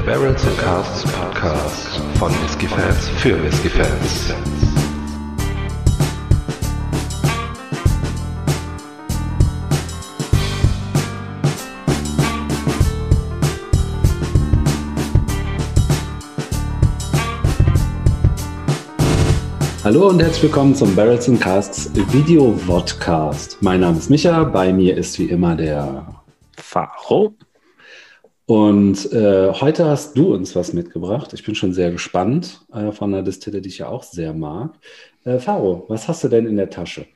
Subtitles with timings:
[0.00, 4.32] Der Barrels and Casts Podcast von Whisky Fans für Whisky Fans.
[19.84, 23.58] Hallo und herzlich willkommen zum Barrels and Casts Video Vodcast.
[23.60, 26.06] Mein Name ist Micha, bei mir ist wie immer der
[26.56, 27.34] Faro.
[28.50, 31.32] Und äh, heute hast du uns was mitgebracht.
[31.34, 34.72] Ich bin schon sehr gespannt äh, von einer Distille, die ich ja auch sehr mag.
[35.24, 37.06] Äh, Faro, was hast du denn in der Tasche?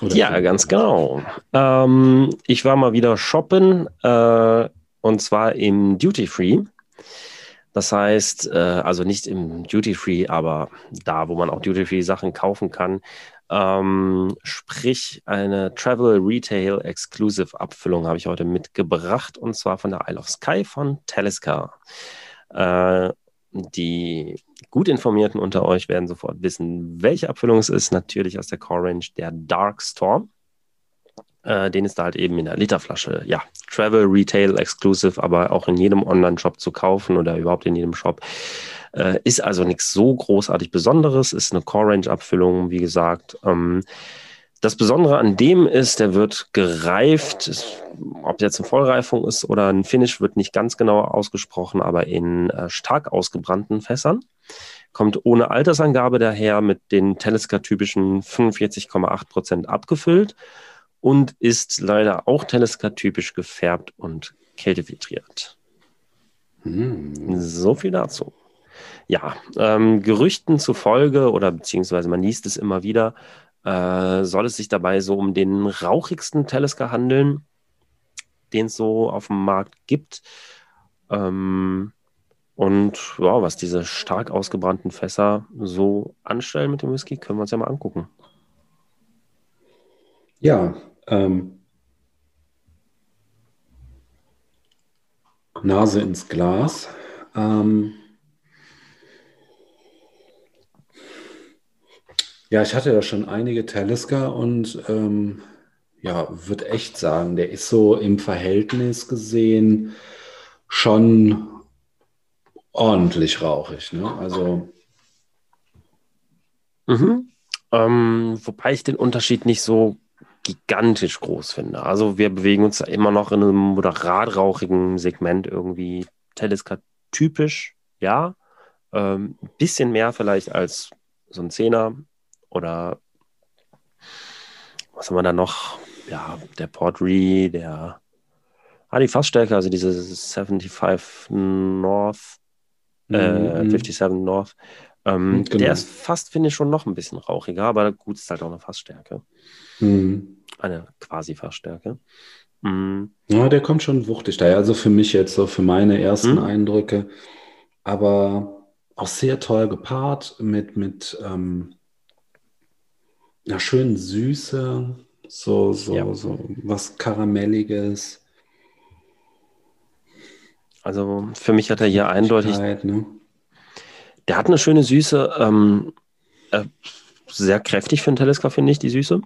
[0.00, 1.20] Oder ja, ganz genau.
[1.52, 4.68] Ähm, ich war mal wieder shoppen äh,
[5.02, 6.60] und zwar im Duty Free.
[7.74, 10.70] Das heißt, äh, also nicht im Duty Free, aber
[11.04, 13.02] da, wo man auch Duty Free Sachen kaufen kann.
[13.50, 20.06] Ähm, sprich, eine Travel Retail Exclusive Abfüllung habe ich heute mitgebracht und zwar von der
[20.08, 21.74] Isle of Sky von Talisker.
[22.50, 23.10] Äh,
[23.54, 27.92] die gut informierten unter euch werden sofort wissen, welche Abfüllung es ist.
[27.92, 30.30] Natürlich aus der Core Range der Dark Storm.
[31.44, 33.22] Äh, den ist da halt eben in der Literflasche.
[33.26, 37.94] Ja, Travel Retail Exclusive, aber auch in jedem Online-Shop zu kaufen oder überhaupt in jedem
[37.94, 38.20] Shop.
[38.94, 43.36] Äh, ist also nichts so großartig Besonderes, ist eine Core-Range-Abfüllung, wie gesagt.
[43.44, 43.82] Ähm,
[44.60, 47.50] das Besondere an dem ist, der wird gereift,
[48.22, 52.50] ob jetzt eine Vollreifung ist oder ein Finish, wird nicht ganz genau ausgesprochen, aber in
[52.50, 54.20] äh, stark ausgebrannten Fässern.
[54.92, 60.36] Kommt ohne Altersangabe daher mit den Teleska-typischen 45,8 Prozent abgefüllt
[61.00, 65.58] und ist leider auch Teleska-typisch gefärbt und kältefiltriert.
[66.62, 67.40] Hm.
[67.40, 68.32] So viel dazu.
[69.06, 73.14] Ja, ähm, Gerüchten zufolge oder beziehungsweise man liest es immer wieder,
[73.64, 77.46] äh, soll es sich dabei so um den rauchigsten Teleska handeln,
[78.52, 80.22] den es so auf dem Markt gibt.
[81.10, 81.92] Ähm,
[82.56, 87.50] und ja, was diese stark ausgebrannten Fässer so anstellen mit dem Whisky, können wir uns
[87.50, 88.08] ja mal angucken.
[90.40, 90.74] Ja,
[91.06, 91.64] ähm,
[95.62, 96.88] Nase ins Glas.
[97.34, 97.94] Ähm,
[102.54, 105.42] Ja, ich hatte ja schon einige Talisker und ähm,
[106.00, 109.96] ja, würde echt sagen, der ist so im Verhältnis gesehen
[110.68, 111.48] schon
[112.70, 113.92] ordentlich rauchig.
[113.92, 114.08] Ne?
[114.20, 114.68] Also.
[116.86, 117.32] Mhm.
[117.72, 119.96] Ähm, wobei ich den Unterschied nicht so
[120.44, 121.82] gigantisch groß finde.
[121.82, 126.78] Also wir bewegen uns da immer noch in einem moderat rauchigen Segment irgendwie Talisker
[127.10, 128.36] typisch, ja.
[128.92, 130.90] Ähm, ein bisschen mehr vielleicht als
[131.30, 131.96] so ein Zehner,
[132.54, 132.98] oder
[134.94, 135.78] was haben wir da noch?
[136.08, 138.00] Ja, der Port Re, der
[138.94, 142.38] ah, die Fassstärke, also diese 75 North,
[143.10, 143.70] äh, mhm.
[143.70, 144.56] 57 North.
[145.04, 145.58] Ähm, genau.
[145.58, 148.50] Der ist fast, finde ich, schon noch ein bisschen rauchiger, aber gut, ist halt auch
[148.50, 149.22] eine Fassstärke.
[149.80, 150.38] Mhm.
[150.58, 151.98] Eine quasi Fassstärke.
[152.62, 153.10] Mhm.
[153.28, 154.56] Ja, der kommt schon wuchtig daher.
[154.56, 156.44] Also für mich jetzt so, für meine ersten mhm.
[156.44, 157.08] Eindrücke.
[157.82, 158.64] Aber
[158.96, 161.74] auch sehr toll gepaart mit, mit ähm,
[163.44, 164.94] ja, schön Süße,
[165.28, 166.14] so, so, ja.
[166.14, 168.22] so was Karamelliges.
[170.82, 172.58] Also für mich hat er hier eindeutig.
[172.58, 173.06] Ne?
[174.28, 175.92] Der hat eine schöne Süße, ähm,
[176.50, 176.64] äh,
[177.26, 179.20] sehr kräftig für einen Teleskop, finde ich, die Süße.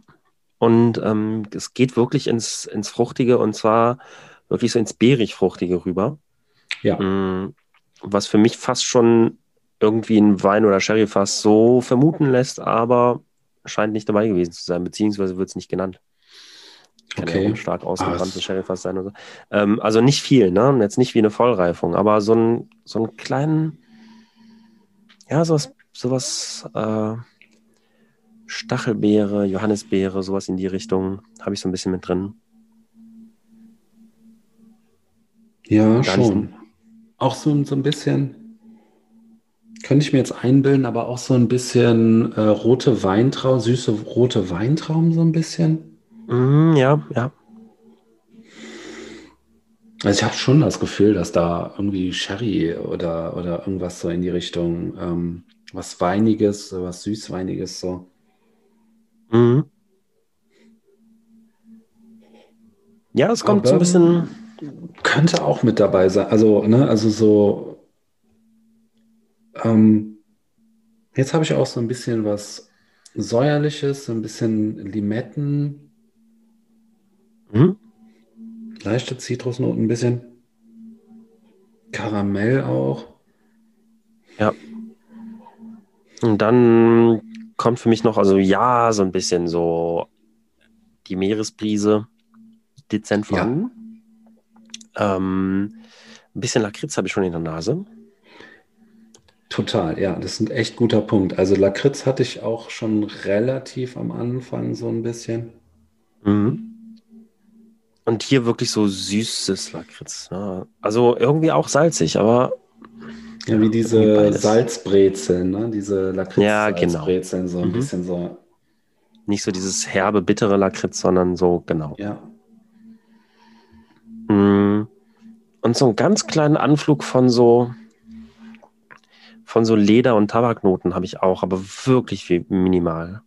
[0.58, 3.98] Und ähm, es geht wirklich ins, ins Fruchtige und zwar
[4.48, 6.18] wirklich so ins Beerig-Fruchtige rüber.
[6.82, 6.98] Ja.
[6.98, 7.54] Ähm,
[8.00, 9.38] was für mich fast schon
[9.80, 13.22] irgendwie ein Wein- oder Sherry-Fass so vermuten lässt, aber
[13.68, 16.00] scheint nicht dabei gewesen zu sein, beziehungsweise wird es nicht genannt.
[17.14, 17.48] Kann okay.
[17.48, 19.12] ja stark ausgebrannte Sherryfass sein oder so.
[19.50, 20.76] Ähm, also nicht viel, ne?
[20.80, 23.78] Jetzt nicht wie eine Vollreifung, aber so, ein, so einen kleinen,
[25.28, 27.14] ja, sowas, sowas, äh,
[28.46, 32.34] Stachelbeere, Johannisbeere, sowas in die Richtung habe ich so ein bisschen mit drin.
[35.66, 36.54] Ja, Gar schon.
[37.18, 38.47] Auch so, so ein bisschen
[39.88, 44.50] könnte ich mir jetzt einbilden, aber auch so ein bisschen äh, rote Weintrauben, süße rote
[44.50, 45.96] Weintrauben so ein bisschen.
[46.26, 47.32] Mm, ja, ja.
[50.04, 54.20] Also ich habe schon das Gefühl, dass da irgendwie Sherry oder, oder irgendwas so in
[54.20, 58.08] die Richtung, ähm, was Weiniges, was Süßweiniges so.
[59.30, 59.64] Mhm.
[63.14, 64.28] Ja, es kommt aber so ein bisschen.
[65.02, 66.26] Könnte auch mit dabei sein.
[66.26, 67.67] Also, ne, also so
[69.68, 70.18] ähm,
[71.14, 72.70] jetzt habe ich auch so ein bisschen was
[73.14, 75.90] Säuerliches, so ein bisschen Limetten.
[77.52, 77.76] Mhm.
[78.82, 80.22] Leichte Zitrusnoten ein bisschen.
[81.90, 83.14] Karamell auch.
[84.38, 84.54] Ja.
[86.22, 87.22] Und dann
[87.56, 90.06] kommt für mich noch, also ja, so ein bisschen so
[91.06, 92.06] die Meeresbrise
[92.92, 94.02] dezent vorhanden.
[94.96, 95.16] Ja.
[95.16, 95.82] Ähm,
[96.34, 97.84] ein bisschen Lakritz habe ich schon in der Nase.
[99.48, 101.38] Total, ja, das ist ein echt guter Punkt.
[101.38, 105.52] Also Lakritz hatte ich auch schon relativ am Anfang so ein bisschen.
[106.22, 106.68] Mhm.
[108.04, 110.30] Und hier wirklich so süßes Lakritz.
[110.30, 110.66] Ne?
[110.80, 112.52] Also irgendwie auch salzig, aber.
[113.46, 115.70] Ja, wie diese Salzbrezeln, ne?
[115.70, 117.46] diese Lakritz-Salzbrezeln, ja, genau.
[117.48, 117.72] so ein mhm.
[117.72, 118.38] bisschen so.
[119.24, 121.96] Nicht so dieses herbe, bittere Lakritz, sondern so, genau.
[121.98, 122.22] Ja.
[124.28, 124.88] Mm.
[125.60, 127.70] Und so einen ganz kleinen Anflug von so,
[129.48, 133.22] von so Leder- und Tabaknoten habe ich auch, aber wirklich minimal.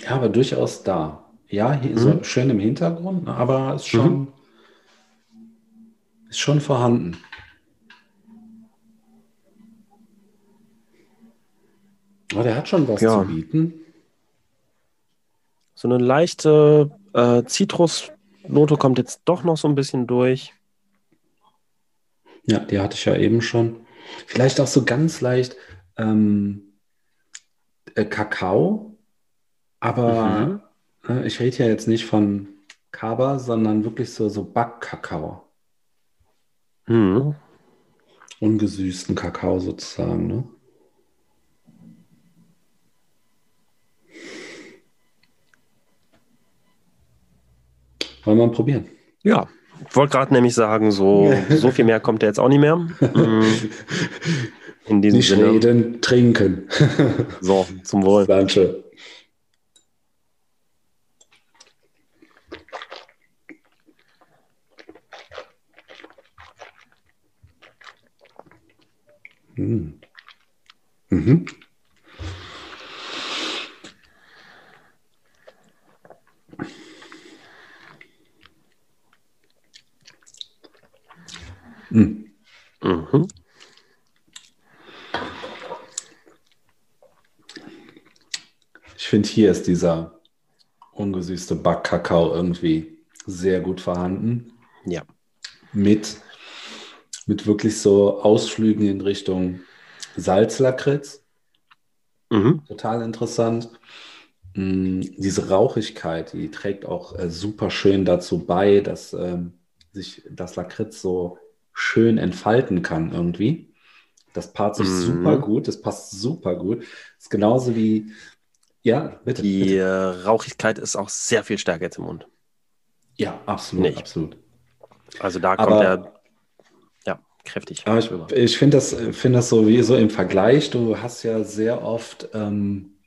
[0.00, 1.24] Ja, aber durchaus da.
[1.48, 1.98] Ja, hier mhm.
[1.98, 4.28] so schön im Hintergrund, ne, aber ist schon, mhm.
[6.30, 7.16] ist schon vorhanden.
[12.32, 13.20] Aber der hat schon was ja.
[13.20, 13.74] zu bieten.
[15.74, 20.54] So eine leichte äh, Zitrusnote kommt jetzt doch noch so ein bisschen durch.
[22.46, 23.87] Ja, die hatte ich ja eben schon.
[24.26, 25.56] Vielleicht auch so ganz leicht
[25.96, 26.74] ähm,
[27.94, 28.96] äh, Kakao,
[29.80, 30.62] aber mhm.
[31.08, 32.48] äh, ich rede ja jetzt nicht von
[32.90, 35.44] Kaba, sondern wirklich so, so Backkakao.
[36.86, 37.34] Mhm.
[38.40, 40.44] Ungesüßten Kakao sozusagen, ne?
[48.24, 48.88] Wollen wir mal probieren?
[49.22, 49.48] Ja,
[49.88, 52.86] ich wollte gerade nämlich sagen, so, so viel mehr kommt er jetzt auch nicht mehr.
[54.86, 55.52] In diesem nicht Sinne.
[55.52, 56.68] reden, trinken.
[57.40, 58.26] So, zum Wohl.
[58.26, 58.84] Danke.
[69.56, 69.94] Mhm.
[71.10, 71.46] Mhm.
[81.90, 82.32] Mhm.
[82.82, 83.28] Mhm.
[88.96, 90.20] Ich finde, hier ist dieser
[90.92, 94.52] ungesüßte Backkakao irgendwie sehr gut vorhanden.
[94.84, 95.02] Ja.
[95.72, 96.16] Mit,
[97.26, 99.60] mit wirklich so Ausflügen in Richtung
[100.16, 101.24] Salzlakritz.
[102.30, 102.64] Mhm.
[102.66, 103.70] Total interessant.
[104.54, 109.52] Mm, diese Rauchigkeit, die trägt auch äh, super schön dazu bei, dass ähm,
[109.92, 111.38] sich das Lakritz so
[111.78, 113.72] schön entfalten kann irgendwie.
[114.32, 115.00] Das paart sich mhm.
[115.00, 116.80] super gut, das passt super gut.
[116.80, 118.12] Das ist genauso wie,
[118.82, 119.42] ja, bitte.
[119.42, 119.76] Die bitte.
[119.76, 122.26] Äh, Rauchigkeit ist auch sehr viel stärker jetzt im Mund.
[123.16, 123.98] Ja, absolut, Nicht.
[123.98, 124.36] absolut.
[125.20, 126.12] Also da kommt er
[127.06, 127.86] ja kräftig.
[127.86, 130.70] Aber ich, ich finde das, find das so wie so im Vergleich.
[130.70, 132.98] Du hast ja sehr oft ähm,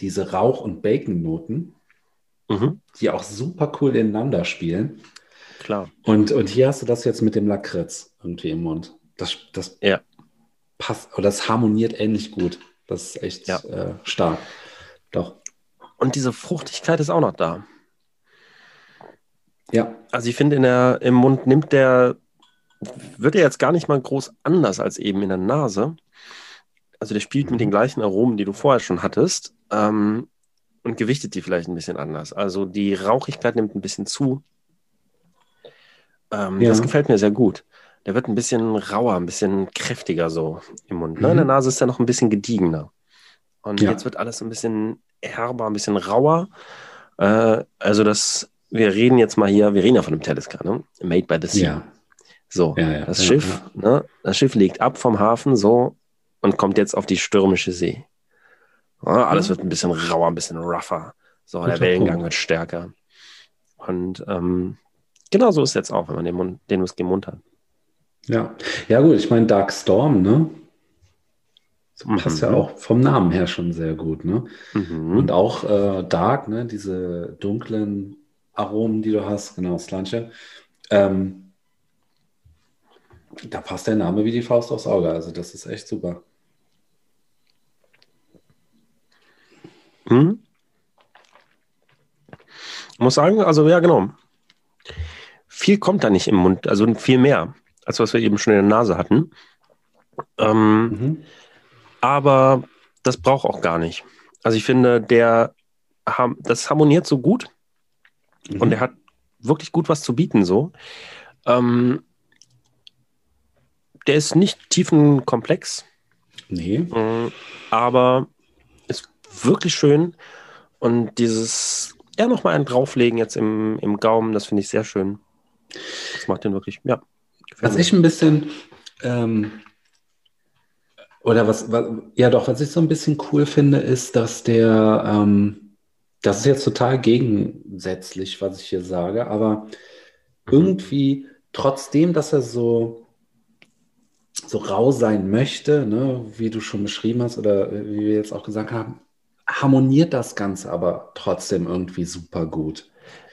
[0.00, 1.74] diese Rauch- und Bacon-Noten,
[2.48, 2.80] mhm.
[2.98, 5.00] die auch super cool ineinander spielen.
[5.62, 5.90] Klar.
[6.02, 8.96] Und, und hier hast du das jetzt mit dem Lakritz irgendwie im Mund.
[9.16, 10.00] Das, das ja.
[10.76, 12.58] passt, oder das harmoniert ähnlich gut.
[12.88, 13.58] Das ist echt ja.
[13.60, 14.38] äh, stark.
[15.12, 15.36] Doch.
[15.98, 17.64] Und diese Fruchtigkeit ist auch noch da.
[19.70, 19.94] Ja.
[20.10, 22.16] Also ich finde, in der, im Mund nimmt der,
[23.16, 25.94] wird er jetzt gar nicht mal groß anders als eben in der Nase.
[26.98, 27.72] Also der spielt mit den mhm.
[27.72, 30.28] gleichen Aromen, die du vorher schon hattest, ähm,
[30.82, 32.32] und gewichtet die vielleicht ein bisschen anders.
[32.32, 34.42] Also die Rauchigkeit nimmt ein bisschen zu.
[36.32, 36.70] Ähm, ja.
[36.70, 37.64] Das gefällt mir sehr gut.
[38.06, 41.20] Der wird ein bisschen rauer, ein bisschen kräftiger so im Mund.
[41.20, 41.28] Ne?
[41.28, 41.32] Mhm.
[41.32, 42.90] In der Nase ist er noch ein bisschen gediegener.
[43.60, 43.90] Und ja.
[43.90, 46.48] jetzt wird alles ein bisschen herber, ein bisschen rauer.
[47.18, 50.82] Äh, also das, wir reden jetzt mal hier, wir reden ja von dem Talisker, ne?
[51.00, 51.64] Made by the Sea.
[51.64, 51.82] Ja.
[52.48, 54.04] So, ja, das Schiff, Ne?
[54.22, 55.96] das Schiff legt ab vom Hafen so
[56.42, 58.04] und kommt jetzt auf die stürmische See.
[59.00, 61.14] alles wird ein bisschen rauer, ein bisschen rougher.
[61.46, 62.92] So, der Wellengang wird stärker.
[63.76, 64.76] Und ähm,
[65.32, 67.38] Genau so ist es jetzt auch, wenn man den, Mund, den Whisky im Mund hat.
[68.26, 68.54] Ja,
[68.86, 70.50] ja gut, ich meine Dark Storm, ne?
[71.98, 72.48] Das passt mhm.
[72.48, 74.44] ja auch vom Namen her schon sehr gut, ne?
[74.74, 75.16] Mhm.
[75.16, 76.66] Und auch äh, Dark, ne?
[76.66, 78.16] Diese dunklen
[78.52, 80.30] Aromen, die du hast, genau, Slanche.
[80.90, 81.52] Ähm,
[83.48, 85.10] da passt der Name wie die Faust aufs Auge.
[85.10, 86.22] Also das ist echt super.
[90.10, 90.40] Mhm.
[92.92, 94.10] Ich muss sagen, also ja, genau
[95.54, 97.54] viel kommt da nicht im Mund, also viel mehr,
[97.84, 99.30] als was wir eben schon in der Nase hatten.
[100.38, 101.24] Ähm, mhm.
[102.00, 102.64] Aber
[103.02, 104.02] das braucht auch gar nicht.
[104.42, 105.54] Also ich finde, der
[106.40, 107.48] das harmoniert so gut
[108.50, 108.62] mhm.
[108.62, 108.92] und er hat
[109.40, 110.72] wirklich gut was zu bieten so.
[111.46, 112.02] Ähm,
[114.06, 115.84] der ist nicht tiefenkomplex.
[116.48, 116.78] Nee.
[116.78, 117.30] Mm,
[117.70, 118.26] aber
[118.88, 119.10] ist
[119.42, 120.16] wirklich schön.
[120.78, 125.20] Und dieses, ja, nochmal einen drauflegen jetzt im, im Gaumen, das finde ich sehr schön.
[126.14, 127.02] Das macht den wirklich, ja.
[127.60, 128.50] Was ich ein bisschen,
[129.02, 129.52] ähm,
[131.22, 135.04] oder was, was, ja doch, was ich so ein bisschen cool finde, ist, dass der,
[135.06, 135.76] ähm,
[136.22, 139.70] das ist jetzt total gegensätzlich, was ich hier sage, aber mhm.
[140.50, 143.06] irgendwie, trotzdem, dass er so,
[144.46, 148.42] so rau sein möchte, ne, wie du schon beschrieben hast oder wie wir jetzt auch
[148.42, 149.00] gesagt haben,
[149.46, 152.90] harmoniert das Ganze aber trotzdem irgendwie super gut.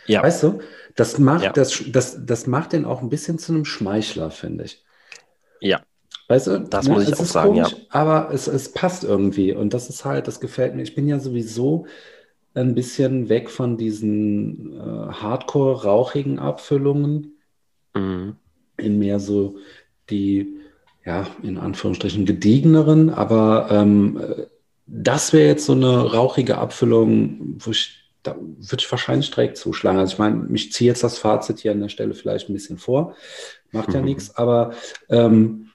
[0.10, 0.24] Ja.
[0.24, 0.60] Weißt du,
[0.96, 1.52] das macht, ja.
[1.52, 4.84] das, das, das macht den auch ein bisschen zu einem Schmeichler, finde ich.
[5.62, 5.82] Ja.
[6.28, 7.78] Weißt du, das ne, muss ich auch sagen, komisch, ja.
[7.90, 10.82] Aber es, es passt irgendwie und das ist halt, das gefällt mir.
[10.82, 11.86] Ich bin ja sowieso
[12.56, 17.38] ein bisschen weg von diesen äh, hardcore-rauchigen Abfüllungen
[17.94, 18.36] mhm.
[18.78, 19.58] in mehr so
[20.10, 20.58] die,
[21.06, 24.20] ja, in Anführungsstrichen gediegeneren, aber ähm,
[24.88, 30.00] das wäre jetzt so eine rauchige Abfüllung, wo ich da würde ich wahrscheinlich direkt zuschlagen.
[30.00, 32.78] Also ich meine, ich ziehe jetzt das Fazit hier an der Stelle vielleicht ein bisschen
[32.78, 33.16] vor,
[33.72, 34.06] macht ja mhm.
[34.06, 34.74] nichts, aber
[35.10, 35.70] ähm,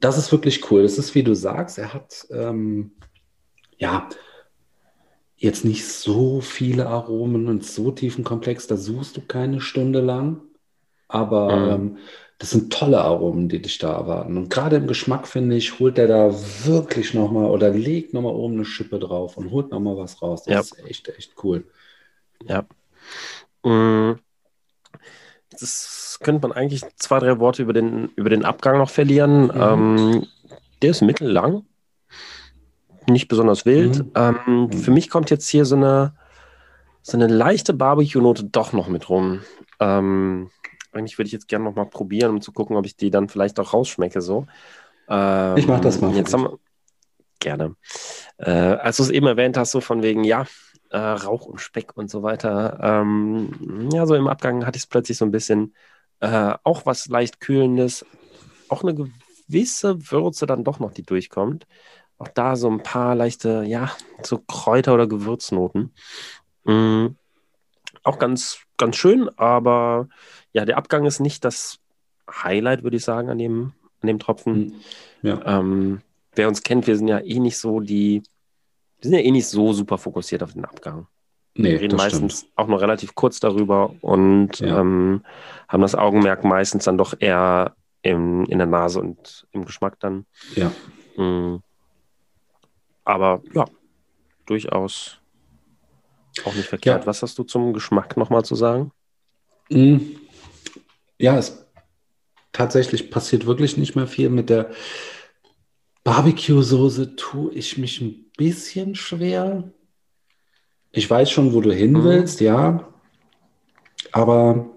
[0.00, 0.82] das ist wirklich cool.
[0.82, 2.92] Das ist, wie du sagst, er hat ähm,
[3.76, 4.08] ja
[5.36, 10.42] jetzt nicht so viele Aromen und so tiefen Komplex, da suchst du keine Stunde lang,
[11.06, 11.70] aber mhm.
[11.70, 11.98] ähm,
[12.38, 14.36] das sind tolle Aromen, die dich da erwarten.
[14.36, 16.32] Und gerade im Geschmack, finde ich, holt der da
[16.64, 20.44] wirklich nochmal oder legt nochmal oben eine Schippe drauf und holt nochmal was raus.
[20.44, 20.60] Das ja.
[20.60, 21.64] ist echt, echt cool.
[22.44, 22.64] Ja.
[23.64, 24.20] Mm.
[25.60, 29.46] Das könnte man eigentlich zwei, drei Worte über den, über den Abgang noch verlieren.
[29.46, 29.60] Mhm.
[29.60, 30.26] Ähm,
[30.82, 31.64] der ist mittellang,
[33.08, 33.98] nicht besonders wild.
[33.98, 34.12] Mhm.
[34.14, 34.72] Ähm, mhm.
[34.72, 36.14] Für mich kommt jetzt hier so eine,
[37.02, 39.40] so eine leichte Barbecue-Note doch noch mit rum.
[39.80, 40.50] Ähm,
[40.98, 43.28] eigentlich würde ich jetzt gerne noch mal probieren, um zu gucken, ob ich die dann
[43.28, 44.20] vielleicht auch rausschmecke.
[44.20, 44.46] So.
[45.08, 46.14] Ähm, ich mache das mal.
[46.14, 46.58] Jetzt haben wir,
[47.40, 47.76] gerne.
[48.38, 50.46] Äh, als du es eben erwähnt hast, so von wegen, ja,
[50.90, 52.78] äh, Rauch und Speck und so weiter.
[52.82, 55.74] Ähm, ja, so im Abgang hatte ich es plötzlich so ein bisschen
[56.20, 58.04] äh, auch was leicht Kühlendes,
[58.68, 61.66] auch eine gewisse Würze dann doch noch, die durchkommt.
[62.18, 65.94] Auch da so ein paar leichte, ja, so Kräuter- oder Gewürznoten.
[66.64, 67.16] Mhm.
[68.02, 70.08] Auch ganz, ganz schön, aber
[70.52, 71.78] ja, der Abgang ist nicht das
[72.30, 74.54] Highlight, würde ich sagen, an dem, an dem Tropfen.
[74.54, 74.72] Hm.
[75.22, 75.58] Ja.
[75.58, 76.00] Ähm,
[76.34, 78.22] wer uns kennt, wir sind ja eh nicht so die,
[79.00, 81.06] wir sind ja eh nicht so super fokussiert auf den Abgang.
[81.54, 82.52] Nee, wir reden meistens stimmt.
[82.56, 84.80] auch nur relativ kurz darüber und ja.
[84.80, 85.24] ähm,
[85.66, 90.24] haben das Augenmerk meistens dann doch eher im, in der Nase und im Geschmack dann.
[90.54, 90.70] Ja.
[91.16, 91.62] Mhm.
[93.04, 93.64] Aber ja,
[94.46, 95.18] durchaus
[96.44, 97.02] auch nicht verkehrt.
[97.02, 97.06] Ja.
[97.06, 98.92] Was hast du zum Geschmack nochmal zu sagen?
[99.68, 100.27] Mhm
[101.18, 101.66] ja, es
[102.52, 104.30] tatsächlich passiert wirklich nicht mehr viel.
[104.30, 104.70] Mit der
[106.04, 109.72] Barbecue-Soße tue ich mich ein bisschen schwer.
[110.92, 112.04] Ich weiß schon, wo du hin mhm.
[112.04, 112.88] willst, ja.
[114.12, 114.70] Aber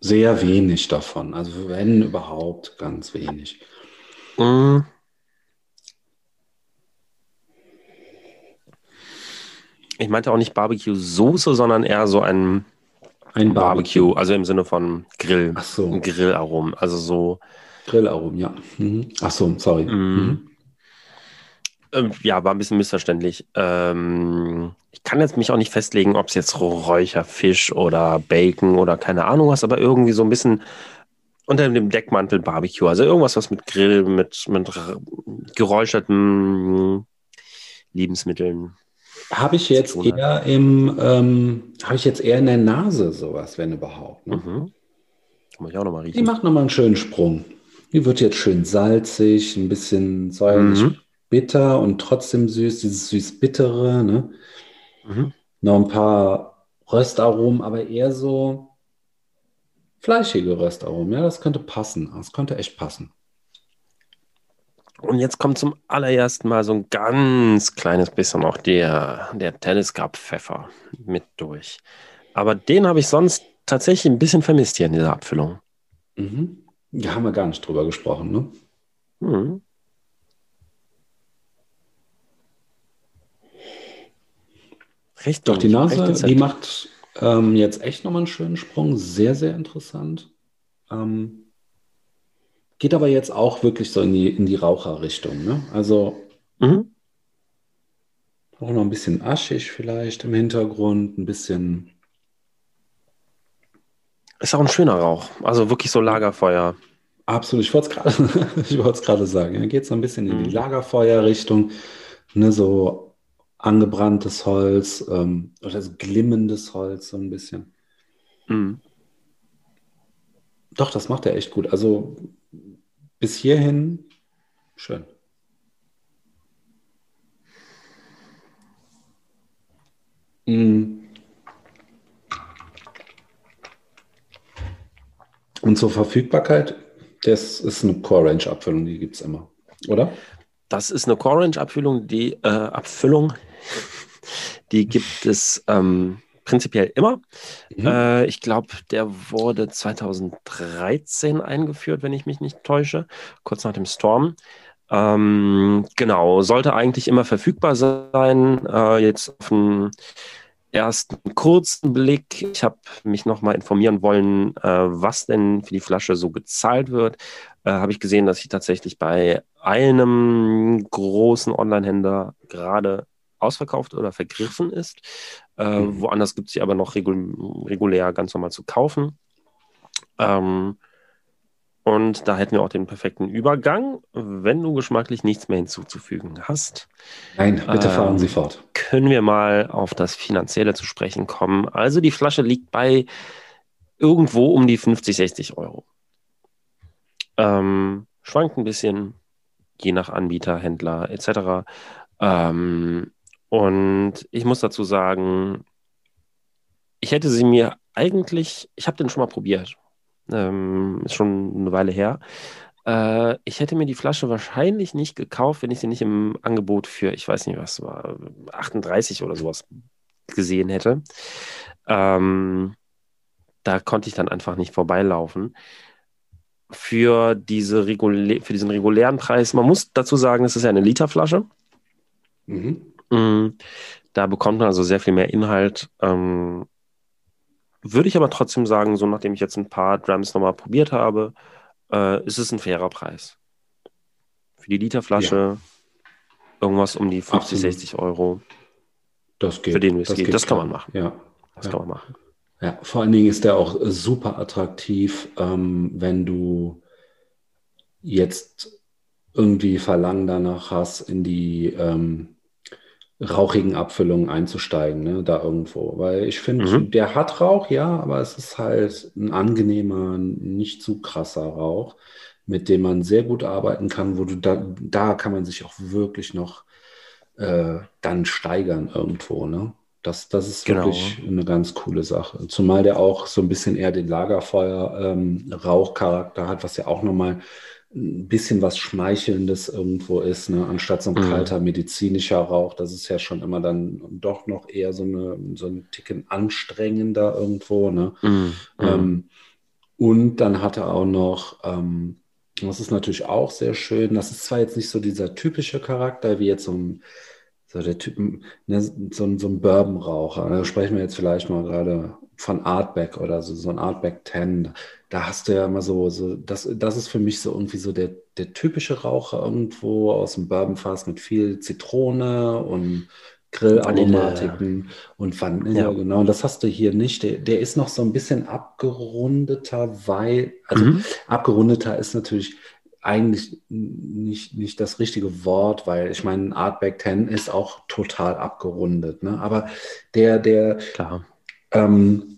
[0.00, 1.32] sehr wenig davon.
[1.32, 3.60] Also wenn überhaupt, ganz wenig.
[4.36, 4.84] Mhm.
[9.98, 12.64] Ich meinte auch nicht Barbecue-Soße, sondern eher so ein
[13.34, 14.00] ein Barbecue.
[14.00, 15.52] Barbecue, also im Sinne von Grill.
[15.54, 15.90] Ach so.
[16.00, 17.40] Grillaromen, also so.
[17.86, 18.54] Grillaromen, ja.
[18.78, 19.08] Mhm.
[19.20, 19.84] Ach so, sorry.
[19.84, 19.90] Mhm.
[19.92, 20.50] Mhm.
[21.92, 23.46] Ähm, ja, war ein bisschen missverständlich.
[23.54, 28.96] Ähm, ich kann jetzt mich auch nicht festlegen, ob es jetzt Räucherfisch oder Bacon oder
[28.96, 30.62] keine Ahnung was, aber irgendwie so ein bisschen
[31.46, 32.86] unter dem Deckmantel Barbecue.
[32.86, 34.70] Also irgendwas, was mit Grill, mit, mit
[35.56, 37.06] geräucherten
[37.92, 38.74] Lebensmitteln
[39.32, 43.72] habe ich jetzt eher im, ähm, habe ich jetzt eher in der Nase sowas, wenn
[43.72, 44.26] überhaupt.
[44.26, 44.36] Ne?
[44.36, 44.72] Mhm.
[45.58, 46.18] Muss ich auch nochmal riechen.
[46.18, 47.44] Die macht nochmal einen schönen Sprung.
[47.92, 50.96] Die wird jetzt schön salzig, ein bisschen säuerlich mhm.
[51.30, 54.02] bitter und trotzdem süß, dieses süß-bittere.
[54.02, 54.30] Ne?
[55.06, 55.32] Mhm.
[55.60, 58.68] Noch ein paar Röstaromen, aber eher so
[60.00, 61.12] fleischige Röstaromen.
[61.12, 62.12] Ja, das könnte passen.
[62.14, 63.13] Das könnte echt passen.
[65.04, 69.92] Und jetzt kommt zum allerersten Mal so ein ganz kleines bisschen auch der, der Tennis
[69.92, 70.68] Cup Pfeffer
[71.04, 71.78] mit durch.
[72.32, 75.58] Aber den habe ich sonst tatsächlich ein bisschen vermisst hier in dieser Abfüllung.
[76.16, 76.64] Mhm.
[76.92, 78.48] Da haben wir gar nicht drüber gesprochen, ne?
[79.20, 79.62] Mhm.
[85.26, 85.44] Richtig.
[85.44, 86.88] Doch, die Nase, die macht
[87.20, 88.96] ähm, jetzt echt nochmal einen schönen Sprung.
[88.96, 90.30] Sehr, sehr interessant.
[90.90, 91.43] Ähm,
[92.78, 95.44] Geht aber jetzt auch wirklich so in die, in die Raucherrichtung.
[95.44, 95.62] Ne?
[95.72, 96.16] Also
[96.58, 96.94] mhm.
[98.58, 101.90] auch noch ein bisschen aschig vielleicht im Hintergrund, ein bisschen.
[104.40, 105.30] Ist auch ein schöner Rauch.
[105.42, 106.74] Also wirklich so Lagerfeuer.
[107.26, 109.54] Absolut, ich wollte es gerade sagen.
[109.54, 110.54] Ja, geht so ein bisschen in die mhm.
[110.54, 111.70] Lagerfeuerrichtung,
[112.34, 113.14] ne, so
[113.56, 117.72] angebranntes Holz ähm, oder so glimmendes Holz, so ein bisschen.
[118.48, 118.80] Mhm.
[120.72, 121.68] Doch, das macht er echt gut.
[121.68, 122.16] Also
[123.18, 124.04] bis hierhin
[124.76, 125.04] schön.
[130.46, 131.00] Mhm.
[135.62, 136.74] Und zur Verfügbarkeit,
[137.22, 139.50] das ist eine Core-Range-Abfüllung, die gibt es immer,
[139.88, 140.12] oder?
[140.68, 143.32] Das ist eine Core-Range-Abfüllung, die äh, Abfüllung,
[144.72, 147.20] die gibt es ähm, prinzipiell immer.
[147.74, 147.86] Mhm.
[147.86, 153.06] Äh, ich glaube, der wurde 2013 eingeführt, wenn ich mich nicht täusche,
[153.42, 154.36] kurz nach dem Storm.
[154.90, 158.64] Ähm, genau, sollte eigentlich immer verfügbar sein.
[158.66, 159.90] Äh, jetzt auf den
[160.74, 162.42] ersten kurzen Blick.
[162.42, 167.16] Ich habe mich nochmal informieren wollen, äh, was denn für die Flasche so gezahlt wird.
[167.64, 173.06] Äh, habe ich gesehen, dass sie tatsächlich bei einem großen Online-Händler gerade
[173.44, 175.00] ausverkauft oder vergriffen ist.
[175.56, 176.00] Äh, mhm.
[176.00, 177.34] Woanders gibt es sie aber noch regul
[177.66, 179.18] regulär ganz normal zu kaufen.
[180.18, 180.76] Ähm,
[181.84, 186.88] und da hätten wir auch den perfekten Übergang, wenn du geschmacklich nichts mehr hinzuzufügen hast.
[187.36, 188.64] Nein, bitte fahren ähm, Sie fort.
[188.72, 191.68] Können wir mal auf das Finanzielle zu sprechen kommen.
[191.68, 193.04] Also die Flasche liegt bei
[193.98, 195.84] irgendwo um die 50, 60 Euro.
[197.36, 199.14] Ähm, schwankt ein bisschen,
[199.78, 201.68] je nach Anbieter, Händler etc.
[202.18, 203.12] Ähm,
[203.58, 205.64] und ich muss dazu sagen,
[207.00, 209.76] ich hätte sie mir eigentlich, ich habe den schon mal probiert
[210.32, 212.20] ähm, ist schon eine Weile her.
[212.86, 216.86] Äh, ich hätte mir die Flasche wahrscheinlich nicht gekauft, wenn ich sie nicht im Angebot
[216.86, 218.16] für, ich weiß nicht was, war
[218.52, 219.64] 38 oder sowas
[220.28, 221.02] gesehen hätte.
[221.86, 222.74] Ähm,
[223.62, 225.56] da konnte ich dann einfach nicht vorbeilaufen.
[226.70, 230.80] Für, diese Regulä für diesen regulären Preis, man muss dazu sagen, es ist ja eine
[230.80, 231.44] Literflasche.
[232.46, 232.93] Mhm.
[233.10, 233.48] Mm,
[234.12, 235.90] da bekommt man also sehr viel mehr Inhalt.
[236.00, 236.66] Ähm,
[237.82, 241.34] würde ich aber trotzdem sagen, so nachdem ich jetzt ein paar Drums nochmal probiert habe,
[241.92, 243.36] äh, ist es ein fairer Preis.
[244.56, 245.56] Für die Literflasche ja.
[246.60, 247.60] irgendwas um die 50, Absolut.
[247.60, 248.40] 60 Euro.
[249.38, 249.74] Das geht.
[249.74, 250.22] Für den Whisky.
[250.22, 250.90] Das, das kann man machen.
[250.96, 251.12] Ja.
[251.56, 251.72] Das ja.
[251.72, 252.14] kann man machen.
[252.60, 256.82] Ja, vor allen Dingen ist der auch super attraktiv, ähm, wenn du
[258.00, 258.80] jetzt
[259.34, 262.33] irgendwie Verlangen danach hast, in die ähm,
[263.30, 265.98] rauchigen Abfüllungen einzusteigen, ne, da irgendwo.
[265.98, 266.90] Weil ich finde, mhm.
[266.90, 271.96] der hat Rauch, ja, aber es ist halt ein angenehmer, nicht zu krasser Rauch,
[272.46, 275.72] mit dem man sehr gut arbeiten kann, wo du da, da kann man sich auch
[275.78, 276.64] wirklich noch
[277.36, 279.72] äh, dann steigern irgendwo, ne?
[280.02, 280.84] Das, das ist genau.
[280.84, 282.46] wirklich eine ganz coole Sache.
[282.48, 287.40] Zumal der auch so ein bisschen eher den Lagerfeuer-Rauchcharakter ähm, hat, was ja auch nochmal
[287.94, 290.66] ein bisschen was Schmeichelndes irgendwo ist, ne?
[290.66, 291.30] anstatt so ein mhm.
[291.30, 292.74] kalter medizinischer Rauch.
[292.74, 297.34] Das ist ja schon immer dann doch noch eher so, eine, so ein Ticken anstrengender
[297.36, 297.90] irgendwo.
[297.90, 298.12] Ne?
[298.22, 298.52] Mhm.
[298.80, 299.24] Ähm,
[299.96, 302.16] und dann hat er auch noch, ähm,
[302.60, 306.40] das ist natürlich auch sehr schön, das ist zwar jetzt nicht so dieser typische Charakter
[306.40, 307.02] wie jetzt so ein
[307.74, 308.16] so der Typ,
[308.66, 310.48] ne, so, so ein Bourbon-Raucher.
[310.48, 314.72] Da sprechen wir jetzt vielleicht mal gerade von Artback oder so, so ein Artback 10
[315.08, 317.92] da hast du ja immer so, so das, das ist für mich so irgendwie so
[317.92, 323.08] der, der typische Raucher irgendwo aus dem Bourbonfass mit viel Zitrone und
[323.52, 325.92] Grillaromatiken und Vanille, ja.
[325.92, 326.18] genau.
[326.20, 327.22] Und das hast du hier nicht.
[327.22, 331.04] Der, der ist noch so ein bisschen abgerundeter, weil, also mhm.
[331.28, 332.56] abgerundeter ist natürlich
[333.04, 339.22] eigentlich nicht, nicht das richtige Wort, weil ich meine, Artback 10 ist auch total abgerundet.
[339.22, 339.38] Ne?
[339.40, 339.68] Aber
[340.14, 341.26] der, der, Klar.
[341.70, 342.33] Ähm,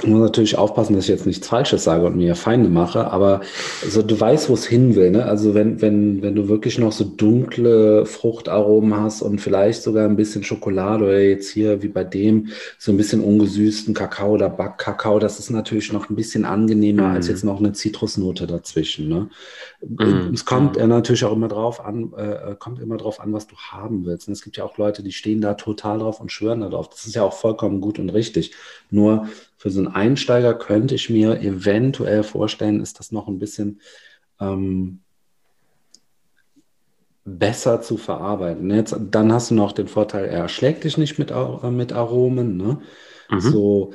[0.00, 3.40] ich muss natürlich aufpassen, dass ich jetzt nichts Falsches sage und mir Feinde mache, aber
[3.82, 5.10] also du weißt, wo es hin will.
[5.10, 5.24] Ne?
[5.24, 10.14] Also wenn, wenn, wenn du wirklich noch so dunkle Fruchtaromen hast und vielleicht sogar ein
[10.16, 15.18] bisschen Schokolade oder jetzt hier wie bei dem so ein bisschen ungesüßten Kakao oder Backkakao,
[15.18, 17.14] das ist natürlich noch ein bisschen angenehmer mm.
[17.16, 19.08] als jetzt noch eine Zitrusnote dazwischen.
[19.08, 19.30] Ne?
[19.80, 20.32] Mm.
[20.32, 20.86] Es kommt mm.
[20.86, 24.28] natürlich auch immer drauf an, äh, kommt immer drauf an, was du haben willst.
[24.28, 26.88] Und es gibt ja auch Leute, die stehen da total drauf und schwören darauf.
[26.88, 28.52] Das ist ja auch vollkommen gut und richtig.
[28.90, 33.80] Nur für so einen Einsteiger könnte ich mir eventuell vorstellen, ist das noch ein bisschen
[34.40, 35.00] ähm,
[37.24, 38.70] besser zu verarbeiten.
[38.70, 42.56] Jetzt, dann hast du noch den Vorteil, er erschlägt dich nicht mit, äh, mit Aromen.
[42.56, 42.80] Ne?
[43.30, 43.40] Mhm.
[43.40, 43.92] So,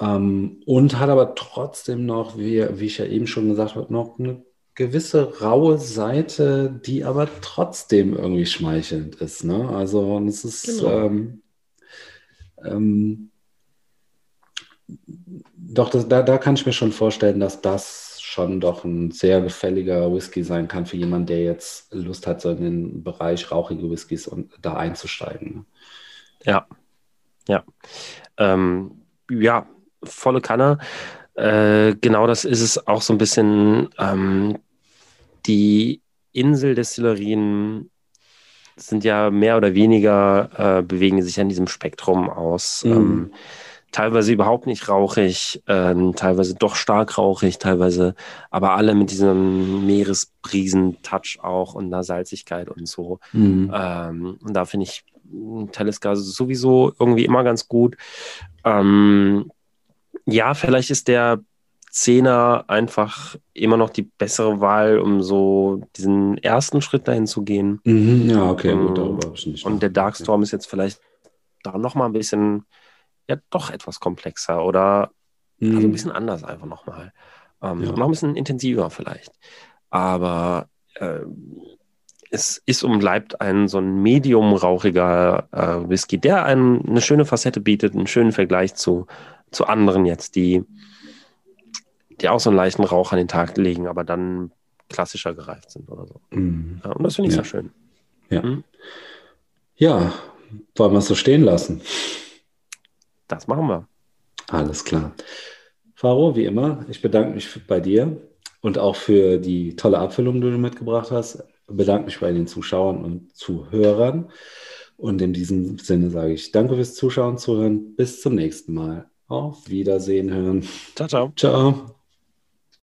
[0.00, 4.18] ähm, und hat aber trotzdem noch, wie, wie ich ja eben schon gesagt habe, noch
[4.18, 4.42] eine
[4.74, 9.44] gewisse raue Seite, die aber trotzdem irgendwie schmeichelnd ist.
[9.44, 9.68] Ne?
[9.68, 10.78] Also, es ist.
[10.78, 11.06] Genau.
[11.06, 11.42] Ähm,
[12.64, 13.31] ähm,
[15.56, 19.40] doch, das, da, da kann ich mir schon vorstellen, dass das schon doch ein sehr
[19.40, 23.90] gefälliger Whisky sein kann für jemanden, der jetzt Lust hat, so in den Bereich rauchige
[23.90, 25.54] Whiskys und da einzusteigen.
[25.54, 25.64] Ne?
[26.44, 26.66] Ja,
[27.48, 27.64] ja.
[28.38, 29.66] Ähm, ja,
[30.02, 30.78] volle Kanne.
[31.34, 33.90] Äh, genau das ist es auch so ein bisschen.
[33.98, 34.58] Ähm,
[35.46, 36.00] die
[36.32, 37.90] Inseldestillerien
[38.76, 42.84] sind ja mehr oder weniger, äh, bewegen sich an diesem Spektrum aus.
[42.84, 42.92] Mhm.
[42.92, 43.32] Ähm,
[43.92, 48.14] teilweise überhaupt nicht rauchig, äh, teilweise doch stark rauchig, teilweise
[48.50, 53.20] aber alle mit diesem Meeresbrisen-Touch auch und einer Salzigkeit und so.
[53.32, 53.70] Mhm.
[53.72, 55.04] Ähm, und da finde ich
[55.72, 57.96] Talisker sowieso irgendwie immer ganz gut.
[58.64, 59.50] Ähm,
[60.26, 61.40] ja, vielleicht ist der
[61.90, 67.80] Zehner einfach immer noch die bessere Wahl, um so diesen ersten Schritt dahin zu gehen.
[67.84, 69.66] Mhm, ja, okay, gut, darüber habe ich nicht.
[69.66, 70.44] Und der Darkstorm okay.
[70.44, 71.00] ist jetzt vielleicht
[71.62, 72.64] da nochmal ein bisschen,
[73.34, 75.10] ja, doch etwas komplexer oder
[75.58, 75.76] mhm.
[75.76, 77.12] also ein bisschen anders einfach nochmal.
[77.62, 77.92] Ähm, ja.
[77.92, 79.32] Noch ein bisschen intensiver vielleicht.
[79.90, 81.20] Aber äh,
[82.30, 87.60] es ist und bleibt ein so ein medium-rauchiger äh, Whisky, der einem eine schöne Facette
[87.60, 89.06] bietet, einen schönen Vergleich zu,
[89.50, 90.64] zu anderen jetzt, die
[92.22, 94.52] die auch so einen leichten Rauch an den Tag legen, aber dann
[94.88, 96.20] klassischer gereift sind oder so.
[96.30, 96.80] Mhm.
[96.84, 97.42] Ja, und das finde ich ja.
[97.42, 97.70] sehr schön.
[98.30, 98.42] Ja.
[98.42, 98.64] Mhm.
[99.76, 100.12] ja,
[100.76, 101.82] wollen wir es so stehen lassen?
[103.34, 103.88] Das machen wir.
[104.48, 105.12] Alles klar.
[105.94, 108.16] Faro, wie immer, ich bedanke mich bei dir
[108.60, 111.44] und auch für die tolle Abfüllung, die du mitgebracht hast.
[111.68, 114.30] Ich bedanke mich bei den Zuschauern und Zuhörern.
[114.96, 117.94] Und in diesem Sinne sage ich danke fürs Zuschauen, Zuhören.
[117.96, 119.10] Bis zum nächsten Mal.
[119.26, 120.68] Auf Wiedersehen hören.
[120.94, 121.32] Ciao, ciao.
[121.36, 122.01] Ciao.